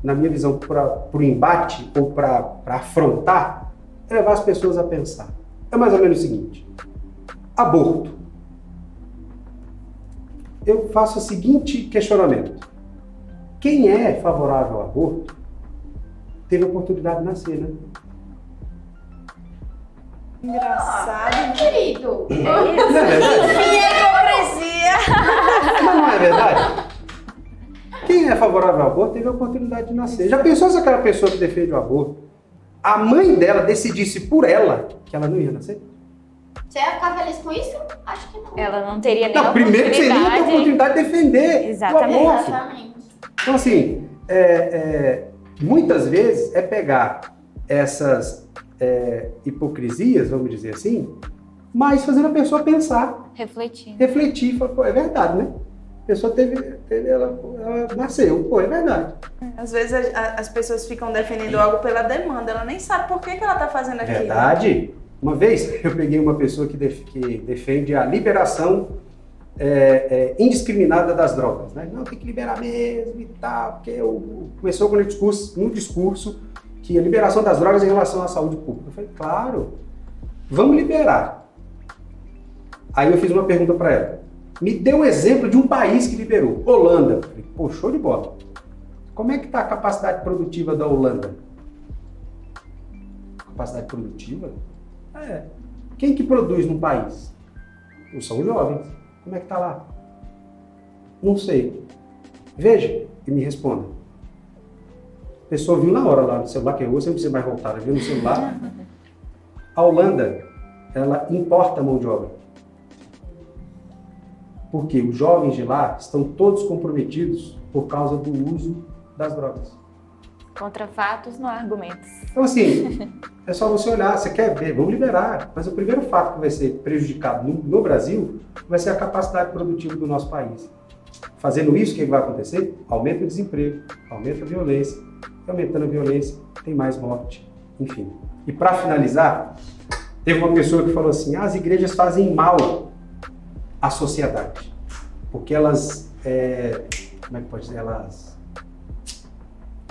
[0.00, 3.72] na minha visão, para o embate ou para afrontar,
[4.08, 5.28] é levar as pessoas a pensar.
[5.72, 6.64] É mais ou menos o seguinte:
[7.56, 8.12] aborto.
[10.64, 12.64] Eu faço o seguinte questionamento:
[13.58, 15.36] quem é favorável ao aborto
[16.48, 17.70] teve oportunidade de nascer, né?
[20.42, 22.26] Engraçado, ah, querido.
[22.30, 23.24] É Não é verdade?
[24.46, 24.92] hipocrisia.
[25.84, 26.90] Mas não é verdade?
[28.06, 30.28] Quem é favorável ao aborto teve a oportunidade de nascer.
[30.28, 32.16] Já pensou se aquela pessoa que defende o aborto,
[32.82, 35.80] a mãe dela decidisse por ela que ela não ia nascer?
[36.68, 37.76] Você ia ficar feliz com isso?
[38.06, 38.52] Acho que não.
[38.56, 42.14] Ela não teria nem Não, primeiro que você não tem oportunidade de defender Exatamente.
[42.16, 42.50] o aborto.
[42.50, 42.94] Exatamente.
[43.42, 45.28] Então, assim, é, é,
[45.60, 47.34] muitas vezes é pegar
[47.68, 48.48] essas
[48.80, 51.08] é, hipocrisias, vamos dizer assim,
[51.72, 53.30] mas fazendo a pessoa pensar.
[53.34, 53.94] Refletir.
[53.96, 55.52] Refletir, falar, pô, é verdade, né?
[56.02, 56.56] A pessoa teve,
[56.88, 59.14] teve ela, ela, nasceu, pô, é verdade.
[59.56, 63.36] Às vezes a, as pessoas ficam defendendo algo pela demanda, ela nem sabe por que,
[63.36, 64.18] que ela está fazendo aquilo.
[64.18, 64.94] Verdade.
[65.22, 68.88] Uma vez eu peguei uma pessoa que, def, que defende a liberação
[69.58, 71.88] é, é, indiscriminada das drogas, né?
[71.92, 76.40] Não, tem que liberar mesmo e tal, porque eu, começou com um discurso, um discurso
[76.82, 78.88] que a liberação das drogas em relação à saúde pública.
[78.88, 79.74] Eu falei, claro,
[80.50, 81.48] vamos liberar.
[82.92, 84.20] Aí eu fiz uma pergunta para ela.
[84.60, 86.62] Me dê um exemplo de um país que liberou.
[86.66, 87.22] Holanda.
[87.22, 88.36] Falei, pô, show de bola.
[89.14, 91.34] Como é que está a capacidade produtiva da Holanda?
[93.38, 94.50] Capacidade produtiva?
[95.14, 95.44] É.
[95.98, 97.34] Quem que produz no país?
[98.20, 98.86] São jovens.
[99.22, 99.86] Como é que está lá?
[101.22, 101.86] Não sei.
[102.56, 103.99] Veja e me responda.
[105.50, 107.80] A pessoa viu na hora lá no celular, que você não precisa mais voltar, ela
[107.80, 108.54] viu no celular.
[109.74, 110.44] A Holanda,
[110.94, 112.30] ela importa mão de obra.
[114.70, 118.84] Porque os jovens de lá estão todos comprometidos por causa do uso
[119.16, 119.76] das drogas.
[120.56, 122.08] Contra fatos, não há argumentos.
[122.30, 123.10] Então, assim,
[123.44, 125.50] é só você olhar, você quer ver, vamos liberar.
[125.52, 129.50] Mas o primeiro fato que vai ser prejudicado no, no Brasil vai ser a capacidade
[129.50, 130.70] produtiva do nosso país.
[131.38, 132.78] Fazendo isso, o que vai acontecer?
[132.88, 135.10] Aumenta o desemprego, aumenta a violência.
[135.46, 137.48] Aumentando a violência, tem mais morte,
[137.78, 138.10] enfim.
[138.46, 139.56] E para finalizar,
[140.24, 142.92] teve uma pessoa que falou assim: ah, as igrejas fazem mal
[143.80, 144.72] à sociedade,
[145.32, 146.84] porque elas, é,
[147.26, 148.38] como é que pode dizer, elas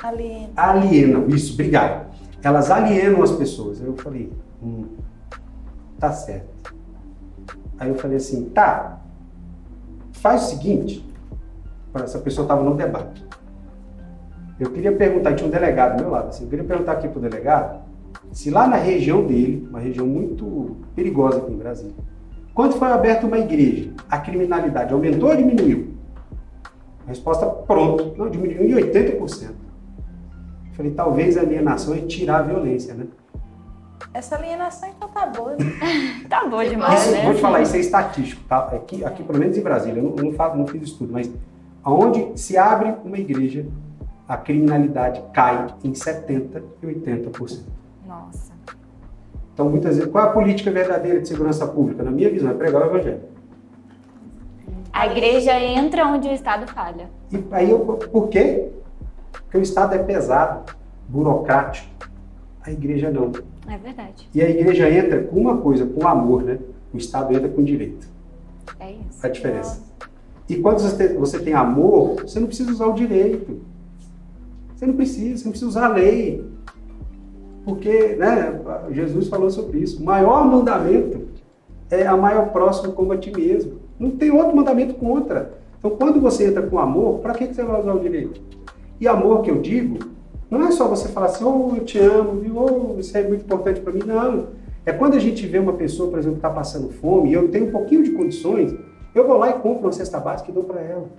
[0.01, 0.51] alienam.
[0.55, 1.27] alienam.
[1.29, 2.09] Isso, obrigado.
[2.41, 3.81] Elas alienam as pessoas.
[3.81, 4.31] Aí eu falei,
[4.61, 4.85] hum,
[5.99, 6.75] tá certo.
[7.77, 8.99] Aí eu falei assim, tá,
[10.13, 11.05] faz o seguinte,
[11.95, 13.25] essa pessoa estava no debate.
[14.59, 17.21] Eu queria perguntar, tinha um delegado do meu lado, assim, eu queria perguntar aqui pro
[17.21, 17.81] delegado
[18.31, 21.93] se lá na região dele, uma região muito perigosa aqui em Brasília,
[22.53, 25.93] quando foi aberta uma igreja, a criminalidade aumentou ou diminuiu?
[27.05, 29.49] A resposta pronto, não, diminuiu em 80%.
[29.49, 29.55] Eu
[30.73, 33.07] falei, talvez a alienação é tirar a violência, né?
[34.13, 35.51] Essa alienação então tá boa.
[35.51, 35.65] Né?
[36.29, 37.23] tá boa demais, isso, né?
[37.23, 38.59] Vou te falar, isso é estatístico, tá?
[38.67, 41.31] Aqui, aqui pelo menos em Brasília, eu não, não, faço, não fiz estudo, mas
[41.83, 43.65] aonde se abre uma igreja,
[44.29, 47.61] a criminalidade cai em 70% e 80%.
[48.07, 48.53] Nossa.
[49.51, 52.03] Então, muitas vezes, qual é a política verdadeira de segurança pública?
[52.03, 53.21] Na minha visão, é pregar o evangelho.
[54.93, 57.09] A igreja entra onde o Estado falha.
[57.31, 58.69] E aí, eu, por quê?
[59.31, 60.75] Porque o Estado é pesado,
[61.07, 61.89] burocrático.
[62.61, 63.31] A igreja não.
[63.67, 64.29] É verdade.
[64.31, 66.59] E a igreja entra com uma coisa, com amor, né?
[66.93, 68.07] O Estado entra com direito.
[68.79, 69.25] É isso.
[69.25, 69.81] A diferença.
[70.47, 73.68] E quando você tem, você tem amor, você não precisa usar o direito.
[74.79, 76.41] Você não precisa, você não precisa usar a lei.
[77.65, 78.61] Porque, né,
[78.91, 80.01] Jesus falou sobre isso.
[80.01, 81.27] O maior mandamento
[81.91, 83.73] é amar ao próximo como a ti mesmo.
[83.99, 85.51] Não tem outro mandamento contra.
[85.77, 88.39] Então, quando você entra com amor, para que você vai usar o direito?
[89.01, 89.99] E amor que eu digo,
[90.49, 92.55] não é só você falar assim, oh, eu te amo, viu?
[92.57, 94.03] Oh, isso é muito importante para mim.
[94.05, 94.47] Não.
[94.85, 97.49] É quando a gente vê uma pessoa, por exemplo, que está passando fome e eu
[97.49, 98.73] tenho um pouquinho de condições,
[99.13, 101.09] eu vou lá e compro uma cesta básica e dou para ela.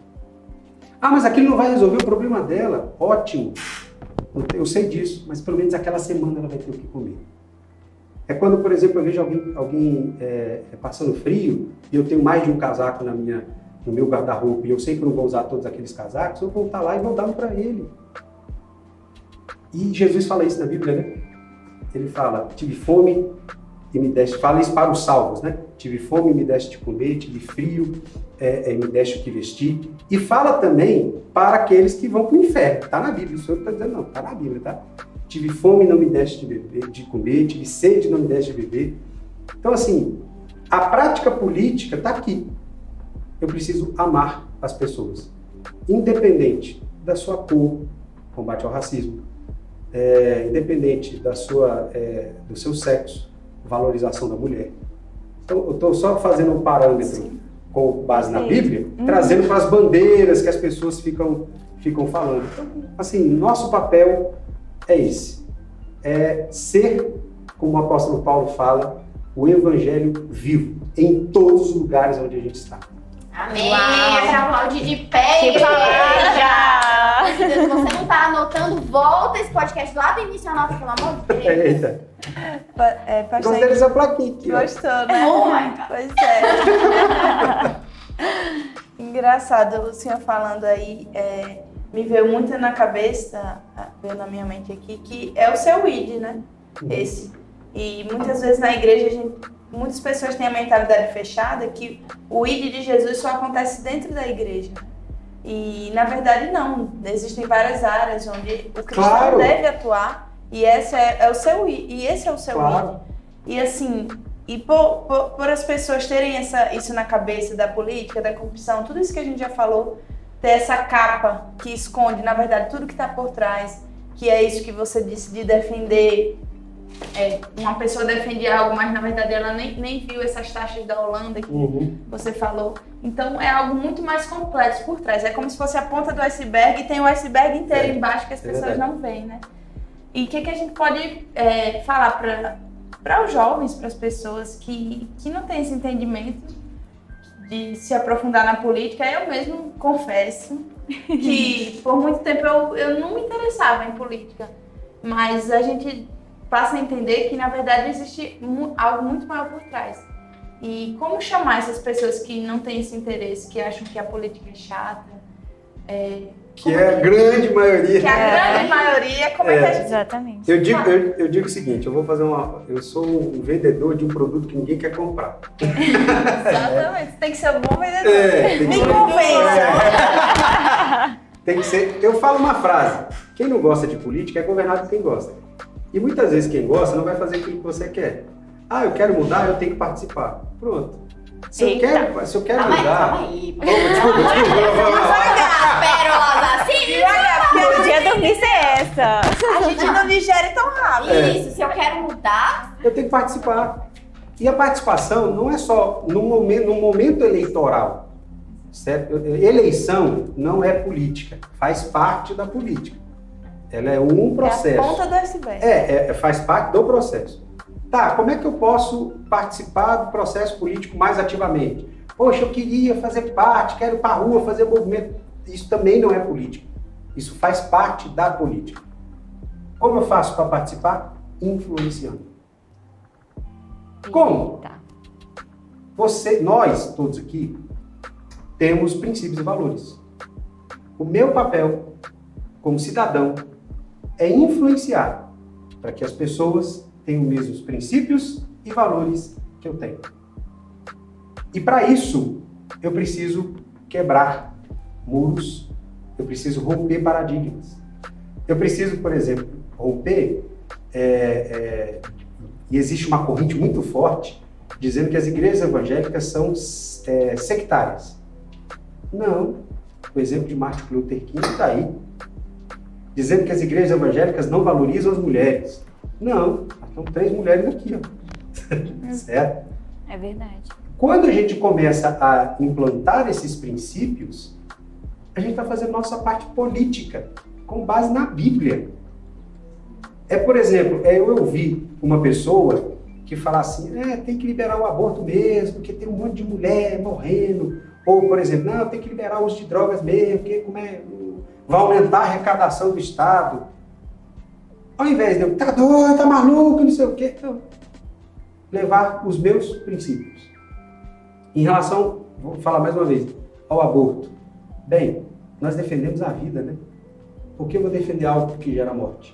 [1.00, 2.94] Ah, mas aquilo não vai resolver o problema dela.
[3.00, 3.54] Ótimo.
[4.54, 7.16] Eu sei disso, mas pelo menos aquela semana ela vai ter o que comer.
[8.28, 12.22] É quando, por exemplo, eu vejo alguém, alguém é, é passando frio e eu tenho
[12.22, 13.44] mais de um casaco na minha,
[13.84, 16.66] no meu guarda-roupa e eu sei que não vou usar todos aqueles casacos, eu vou
[16.66, 17.90] estar lá e vou dar um para ele.
[19.74, 21.22] E Jesus fala isso na Bíblia, né?
[21.94, 23.32] Ele fala: tive fome
[23.92, 24.38] e me deste.
[24.38, 25.58] Fala isso para os salvos, né?
[25.80, 28.02] Tive fome me deste de comer, tive frio
[28.38, 29.80] é, e me deste o que vestir.
[30.10, 32.84] E fala também para aqueles que vão para o inferno.
[32.84, 34.82] Está na Bíblia, o Senhor está dizendo, não, está na Bíblia, tá?
[35.26, 38.60] Tive fome não me deste de, beber, de comer, tive sede não me deste de
[38.60, 38.94] beber.
[39.58, 40.18] Então, assim,
[40.68, 42.46] a prática política está aqui.
[43.40, 45.32] Eu preciso amar as pessoas,
[45.88, 47.80] independente da sua cor,
[48.36, 49.22] combate ao racismo,
[49.94, 53.32] é, independente da sua, é, do seu sexo,
[53.64, 54.72] valorização da mulher.
[55.50, 57.40] Então, eu estou só fazendo um parâmetro Sim.
[57.72, 59.04] com base na Bíblia, uhum.
[59.04, 61.48] trazendo para as bandeiras que as pessoas ficam,
[61.80, 62.44] ficam falando.
[62.52, 64.34] Então, assim, nosso papel
[64.86, 65.44] é esse:
[66.04, 67.20] é ser,
[67.58, 69.02] como o apóstolo Paulo fala,
[69.34, 72.78] o evangelho vivo em todos os lugares onde a gente está.
[73.36, 73.72] Amém!
[73.72, 75.52] Aplaudir de pé!
[75.52, 76.99] Que palavra!
[77.26, 81.26] Se você não tá anotando, volta esse podcast lá do início anota, pelo amor de
[81.26, 81.46] Deus.
[81.46, 82.00] Eita.
[83.06, 84.50] É, pastor, Gostei dessa plaquinha aqui.
[84.50, 85.26] Gostou, né?
[85.26, 85.86] Oh my God.
[85.88, 86.40] Pois é.
[89.02, 93.62] Engraçado, o senhor falando aí, é, me veio muito na cabeça,
[94.02, 96.40] veio na minha mente aqui, que é o seu ID, né?
[96.82, 96.88] Uhum.
[96.90, 97.32] Esse.
[97.74, 102.46] E muitas vezes na igreja a gente muitas pessoas têm a mentalidade fechada que o
[102.46, 104.72] ID de Jesus só acontece dentro da igreja.
[105.44, 109.38] E na verdade não, existem várias áreas onde o cristão claro.
[109.38, 113.00] deve atuar e esse é, é, o seu e esse é o seu claro.
[113.46, 114.08] E assim,
[114.46, 118.84] e por, por, por, as pessoas terem essa, isso na cabeça da política, da corrupção,
[118.84, 120.02] tudo isso que a gente já falou,
[120.42, 123.82] ter essa capa que esconde, na verdade, tudo que está por trás,
[124.16, 126.38] que é isso que você disse de defender
[127.16, 131.00] é, uma pessoa defende algo, mas na verdade ela nem, nem viu essas taxas da
[131.00, 131.98] Holanda que uhum.
[132.08, 132.74] você falou.
[133.02, 135.24] Então é algo muito mais complexo por trás.
[135.24, 137.96] É como se fosse a ponta do iceberg e tem o iceberg inteiro é.
[137.96, 139.40] embaixo que as é pessoas não veem, né?
[140.12, 142.20] E o que, que a gente pode é, falar
[143.02, 146.54] para os jovens, para as pessoas que, que não têm esse entendimento
[147.48, 149.04] de se aprofundar na política?
[149.04, 150.60] Eu mesmo confesso
[151.06, 154.50] que por muito tempo eu, eu não me interessava em política.
[155.02, 156.06] Mas a gente
[156.50, 158.38] passa a entender que na verdade existe
[158.76, 160.04] algo muito maior por trás.
[160.60, 164.50] E como chamar essas pessoas que não têm esse interesse, que acham que a política
[164.50, 165.20] é chata?
[165.88, 168.00] É, que é a grande maioria.
[168.00, 169.86] Que é a grande maioria, como é, é que a gente...
[169.86, 170.50] Exatamente.
[170.50, 172.62] Eu digo, eu, eu, digo o seguinte, eu vou fazer uma...
[172.68, 175.38] Eu sou um vendedor de um produto que ninguém quer comprar.
[175.58, 178.12] Exatamente, tem que ser um bom vendedor.
[178.12, 179.70] É, tem que Me convença.
[181.44, 181.98] tem que ser...
[182.02, 185.32] Eu falo uma frase, quem não gosta de política é governado por quem gosta.
[185.92, 188.24] E muitas vezes quem gosta não vai fazer aquilo que você quer.
[188.68, 190.42] Ah, eu quero mudar, eu tenho que participar.
[190.60, 190.98] Pronto.
[191.50, 192.98] Se eu quero, se eu quero calma mudar.
[192.98, 193.88] Calma aí, calma aí.
[193.88, 195.20] Desculpa, desculpa.
[195.80, 199.20] Perola, sim, Podia dormir ser essa.
[199.58, 201.12] A gente não digere tão rápido.
[201.12, 201.30] É.
[201.30, 202.76] Isso, se eu quero mudar.
[202.84, 203.90] Eu tenho que participar.
[204.38, 208.08] E a participação não é só no momento, no momento eleitoral.
[208.70, 209.16] Certo?
[209.16, 212.99] Eleição não é política, faz parte da política.
[213.70, 214.66] Ela é um processo.
[214.66, 215.64] É a ponta do iceberg.
[215.64, 217.44] É, é, faz parte do processo.
[217.90, 221.88] Tá, como é que eu posso participar do processo político mais ativamente?
[222.16, 225.14] Poxa, eu queria fazer parte, quero ir para a rua fazer movimento.
[225.46, 226.66] Isso também não é política.
[227.16, 228.82] Isso faz parte da política.
[229.78, 231.16] Como eu faço para participar?
[231.40, 232.20] Influenciando.
[234.10, 234.60] Como?
[235.96, 237.58] Você, nós todos aqui,
[238.58, 239.98] temos princípios e valores.
[240.98, 241.94] O meu papel
[242.62, 243.34] como cidadão
[244.20, 245.32] é influenciar
[245.80, 249.98] para que as pessoas tenham os mesmos princípios e valores que eu tenho.
[251.54, 252.42] E para isso,
[252.82, 253.54] eu preciso
[253.88, 254.56] quebrar
[255.06, 255.72] muros,
[256.18, 257.76] eu preciso romper paradigmas.
[258.46, 260.44] Eu preciso, por exemplo, romper,
[260.92, 262.00] é, é,
[262.70, 264.40] e existe uma corrente muito forte
[264.78, 266.52] dizendo que as igrejas evangélicas são
[267.06, 268.20] é, sectárias.
[269.12, 269.56] Não.
[270.14, 271.88] O exemplo de Martin Luther King está aí.
[273.14, 275.84] Dizendo que as igrejas evangélicas não valorizam as mulheres.
[276.20, 276.66] Não.
[276.94, 279.12] São três mulheres aqui, ó.
[279.12, 279.68] certo?
[280.08, 280.68] É verdade.
[280.98, 284.54] Quando a gente começa a implantar esses princípios,
[285.34, 287.30] a gente está fazendo nossa parte política,
[287.66, 288.88] com base na Bíblia.
[290.28, 294.80] É, por exemplo, é eu ouvir uma pessoa que fala assim, é, tem que liberar
[294.80, 297.80] o aborto mesmo, porque tem um monte de mulher morrendo.
[298.04, 301.00] Ou, por exemplo, não, tem que liberar o uso de drogas mesmo, porque como é,
[301.70, 303.62] vai aumentar a arrecadação do Estado.
[304.98, 307.60] Ao invés de eu, tá doido, tá maluco, não sei o quê, não.
[308.72, 310.50] levar os meus princípios.
[311.54, 313.32] Em relação, vou falar mais uma vez,
[313.68, 314.28] ao aborto.
[314.88, 315.24] Bem,
[315.60, 316.74] nós defendemos a vida, né?
[317.56, 319.32] Por que eu vou defender algo que gera morte?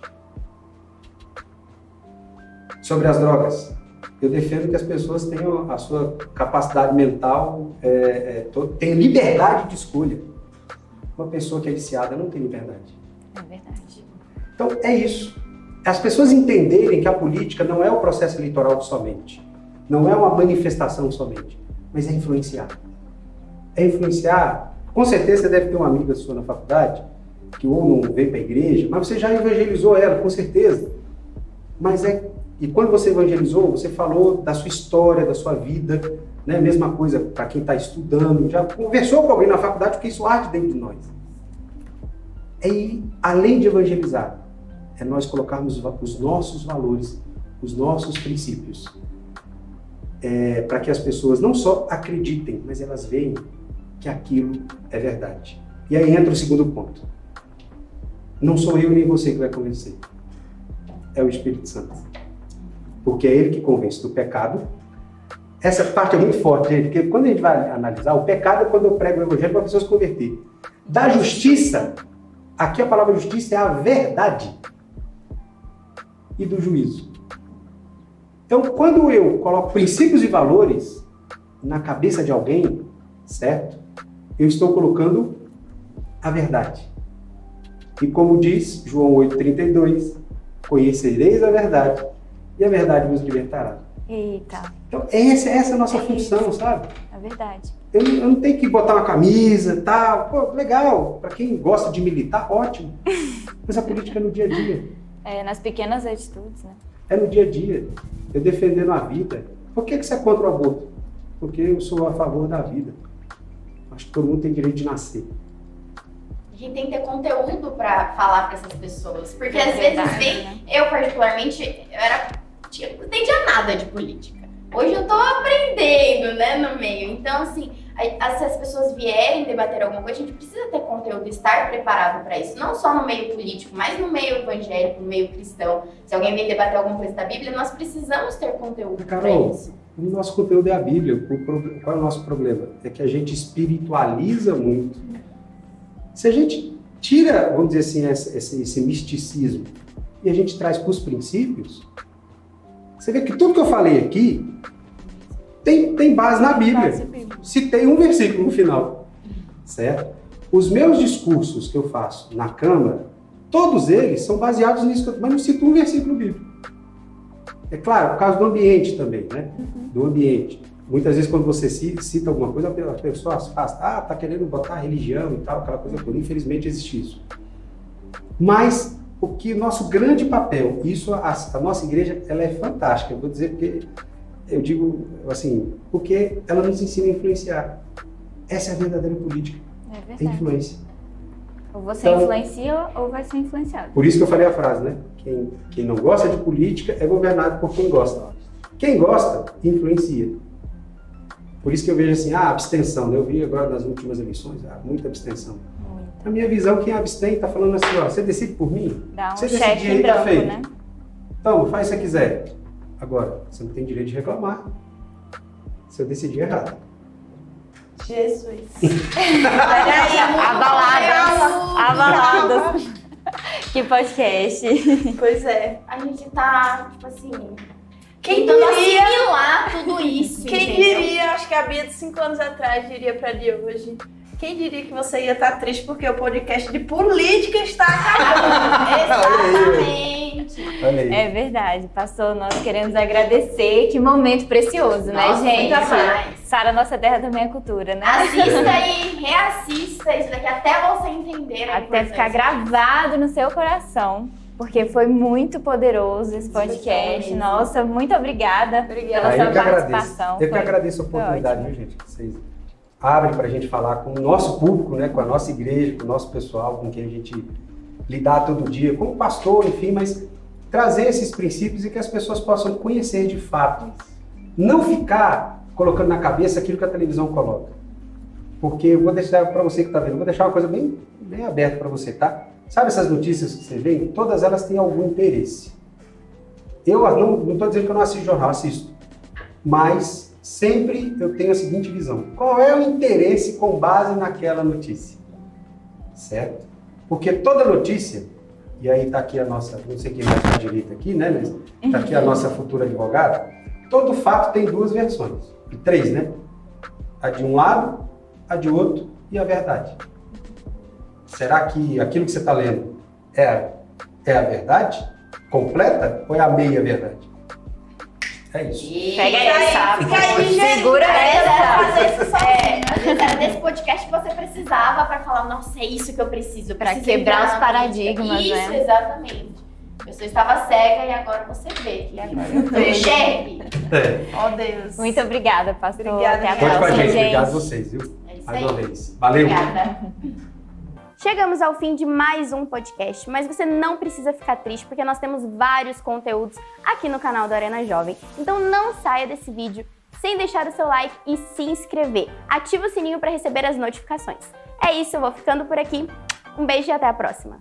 [2.82, 3.74] Sobre as drogas,
[4.20, 9.74] eu defendo que as pessoas tenham a sua capacidade mental, é, é, tenham liberdade de
[9.74, 10.35] escolha.
[11.16, 12.96] Uma pessoa que é viciada não tem liberdade.
[13.34, 14.04] É verdade.
[14.54, 15.40] Então, é isso.
[15.84, 19.40] As pessoas entenderem que a política não é o processo eleitoral somente,
[19.88, 21.58] não é uma manifestação somente,
[21.92, 22.68] mas é influenciar.
[23.74, 24.76] É influenciar.
[24.92, 27.04] Com certeza você deve ter uma amiga sua na faculdade
[27.58, 30.90] que ou não veio para a igreja, mas você já evangelizou ela, com certeza.
[31.80, 36.00] Mas é e quando você evangelizou, você falou da sua história, da sua vida,
[36.46, 36.60] né?
[36.60, 40.50] Mesma coisa para quem está estudando, já conversou com alguém na faculdade, porque isso arde
[40.50, 40.96] dentro de nós.
[42.64, 44.40] E além de evangelizar,
[44.98, 47.20] é nós colocarmos os nossos valores,
[47.60, 48.86] os nossos princípios,
[50.22, 53.44] é, para que as pessoas não só acreditem, mas elas vejam
[54.00, 55.60] que aquilo é verdade.
[55.90, 57.02] E aí entra o segundo ponto.
[58.40, 59.94] Não sou eu nem você que vai convencer.
[61.14, 61.94] É o Espírito Santo
[63.06, 64.66] porque é ele que convence do pecado.
[65.62, 68.64] Essa parte é muito forte, gente, porque quando a gente vai analisar, o pecado é
[68.66, 70.38] quando eu prego o evangelho para a pessoa se converter.
[70.86, 71.94] Da justiça,
[72.56, 74.54] aqui a palavra justiça é a verdade.
[76.38, 77.10] E do juízo.
[78.44, 81.04] Então, quando eu coloco princípios e valores
[81.62, 82.82] na cabeça de alguém,
[83.24, 83.78] certo?
[84.38, 85.34] Eu estou colocando
[86.22, 86.86] a verdade.
[88.00, 90.16] E como diz João 8,32,
[90.68, 92.06] conhecereis a verdade
[92.58, 93.85] e a verdade vos libertará.
[94.08, 94.72] Eita.
[94.86, 96.60] Então, essa, essa é a nossa é função, isso.
[96.60, 96.88] sabe?
[97.12, 97.72] É verdade.
[97.92, 100.28] Eu, eu, não tenho que botar uma camisa e tal.
[100.28, 101.18] Pô, legal.
[101.20, 102.96] Para quem gosta de militar, ótimo.
[103.66, 104.84] Mas a política é no dia a dia.
[105.24, 106.70] É, nas pequenas atitudes, né?
[107.08, 107.88] É no dia a dia.
[108.32, 109.44] Eu defendendo a vida.
[109.74, 110.88] Por que, que você é contra o aborto?
[111.40, 112.94] Porque eu sou a favor da vida.
[113.90, 115.24] Acho que todo mundo tem direito de nascer.
[116.52, 119.34] A gente tem que ter conteúdo para falar para essas pessoas.
[119.34, 120.44] Porque é às verdade, vezes vem.
[120.44, 120.58] Né?
[120.68, 122.28] Eu, particularmente, eu era
[122.98, 124.46] não entendia nada de política.
[124.74, 127.10] Hoje eu tô aprendendo, né, no meio.
[127.12, 127.70] Então, assim,
[128.38, 132.38] se as pessoas vierem debater alguma coisa, a gente precisa ter conteúdo, estar preparado para
[132.38, 132.58] isso.
[132.58, 135.84] Não só no meio político, mas no meio evangélico, no meio cristão.
[136.04, 139.74] Se alguém vem debater alguma coisa da Bíblia, nós precisamos ter conteúdo para isso.
[139.96, 141.26] O nosso conteúdo é a Bíblia.
[141.82, 142.68] Qual é o nosso problema?
[142.84, 145.00] É que a gente espiritualiza muito.
[146.14, 149.64] Se a gente tira, vamos dizer assim, esse, esse misticismo
[150.22, 151.86] e a gente traz para os princípios,
[153.06, 154.44] você vê que tudo que eu falei aqui
[155.62, 156.92] tem, tem base na Bíblia.
[157.40, 159.08] Citei um versículo no final,
[159.64, 160.16] certo?
[160.50, 163.06] Os meus discursos que eu faço na Câmara,
[163.48, 166.44] todos eles são baseados nisso, mas não cito um versículo bíblico.
[167.70, 169.52] É claro, por causa do ambiente também, né?
[169.94, 170.60] Do ambiente.
[170.88, 175.32] Muitas vezes quando você cita alguma coisa, as pessoas fazem, ah, tá querendo botar religião
[175.34, 176.18] e tal, aquela coisa toda.
[176.18, 177.22] Infelizmente existe isso.
[178.36, 183.18] Mas o que nosso grande papel, isso a, a, nossa igreja ela é fantástica, eu
[183.18, 183.82] vou dizer porque
[184.48, 187.82] eu digo assim, porque ela nos ensina a influenciar.
[188.48, 189.58] Essa é a verdadeira política.
[190.08, 190.78] É a influência.
[191.74, 193.92] Ou você então, influencia ou vai ser influenciado.
[193.92, 194.96] Por isso que eu falei a frase, né?
[195.18, 198.30] Quem, quem não gosta de política é governado por quem gosta.
[198.78, 200.34] Quem gosta, influencia.
[201.62, 203.08] Por isso que eu vejo assim, ah, abstenção.
[203.08, 203.16] Né?
[203.16, 205.56] Eu vi agora nas últimas eleições, ah, muita abstenção.
[206.26, 209.00] A minha visão, quem abstém está falando assim, ó, você decide por mim?
[209.14, 210.46] Dá um você cheque em branco, tá feito.
[210.46, 210.62] né?
[211.40, 212.44] Então, faz se você quiser.
[213.00, 214.64] Agora, você não tem direito de reclamar
[215.88, 216.76] se eu decidir errado.
[218.04, 218.60] Jesus.
[219.14, 221.78] Peraí, Abaladas.
[221.78, 222.88] Abaladas.
[223.72, 224.66] Que podcast.
[225.16, 225.80] Pois é.
[225.86, 227.30] A gente tá, tipo assim,
[228.20, 228.68] Quem diria?
[228.68, 230.44] assimilar tudo isso.
[230.44, 231.00] Quem entendeu?
[231.02, 233.96] diria, acho que a Bia de 5 anos atrás diria pra de hoje.
[234.38, 239.80] Quem diria que você ia estar triste porque o podcast de política está acabando?
[239.80, 241.14] Exatamente.
[241.14, 243.88] É verdade, pastor, nós queremos agradecer.
[243.90, 245.74] Que momento precioso, né, Nossa, gente?
[245.74, 246.38] muito mais.
[246.44, 248.04] Sara, nossa terra também é cultura, né?
[248.06, 251.70] Assista e reassista isso daqui até você entender.
[251.70, 254.28] a Até ficar gravado no seu coração.
[254.58, 257.34] Porque foi muito poderoso esse podcast.
[257.34, 259.28] Nossa, muito obrigada, Obrigada.
[259.28, 260.38] pela Ah, sua eu participação.
[260.40, 261.74] Eu que agradeço a oportunidade, ótimo.
[261.76, 261.96] viu, gente?
[261.96, 262.34] Que vocês
[263.06, 265.08] abrem para a gente falar com o nosso público, né?
[265.08, 267.44] com a nossa igreja, com o nosso pessoal, com quem a gente
[268.08, 270.26] lidar todo dia, como pastor, enfim, mas
[270.70, 273.86] trazer esses princípios e que as pessoas possam conhecer de fato.
[274.56, 277.70] Não ficar colocando na cabeça aquilo que a televisão coloca.
[278.60, 281.44] Porque eu vou deixar para você que está vendo, vou deixar uma coisa bem, bem
[281.44, 282.48] aberta para você, tá?
[282.68, 283.98] Sabe essas notícias que você vê?
[284.14, 285.72] Todas elas têm algum interesse.
[286.86, 288.90] Eu não estou dizendo que eu não assisto jornal, assisto.
[289.64, 295.18] Mas sempre eu tenho a seguinte visão: qual é o interesse com base naquela notícia?
[296.14, 296.64] Certo?
[297.08, 298.24] Porque toda notícia,
[298.80, 301.30] e aí está aqui a nossa, não sei quem vai estar à direita aqui, né,
[301.30, 303.52] mas está aqui a nossa futura advogada.
[303.90, 306.32] Todo fato tem duas versões, e três, né?
[307.20, 308.08] A de um lado,
[308.48, 309.96] a de outro e a verdade.
[311.26, 312.96] Será que aquilo que você está lendo
[313.34, 313.68] é,
[314.24, 315.12] é a verdade
[315.50, 317.25] completa ou é a meia verdade?
[318.56, 319.16] É isso.
[319.16, 322.00] Pega Fica essa, fica aí, segura essa.
[322.22, 322.36] Isso só.
[322.38, 326.20] É, às vezes era desse podcast que você precisava pra falar, nossa, é isso que
[326.20, 326.72] eu preciso.
[326.72, 328.56] eu Pra preciso quebrar os paradigmas, política.
[328.56, 328.62] né?
[328.64, 329.56] Isso, exatamente.
[330.00, 332.10] A pessoa estava cega e agora você vê.
[332.12, 333.62] E agora eu enxergue.
[333.92, 334.36] É.
[334.36, 334.96] Ó Deus.
[334.98, 336.06] Muito obrigada, pastor.
[336.06, 336.60] Obrigada, Até a gente.
[336.60, 337.12] Conte com a próxima, gente.
[337.12, 337.18] gente.
[337.36, 338.00] Obrigado a vocês, viu?
[338.28, 338.64] É isso Mais aí.
[338.64, 339.16] uma vez.
[339.18, 339.46] Valeu.
[339.46, 339.98] Obrigada.
[341.28, 345.18] Chegamos ao fim de mais um podcast, mas você não precisa ficar triste porque nós
[345.18, 348.16] temos vários conteúdos aqui no canal da Arena Jovem.
[348.38, 349.84] Então não saia desse vídeo
[350.20, 352.28] sem deixar o seu like e se inscrever.
[352.48, 354.48] Ative o sininho para receber as notificações.
[354.80, 356.08] É isso, eu vou ficando por aqui.
[356.56, 357.60] Um beijo e até a próxima.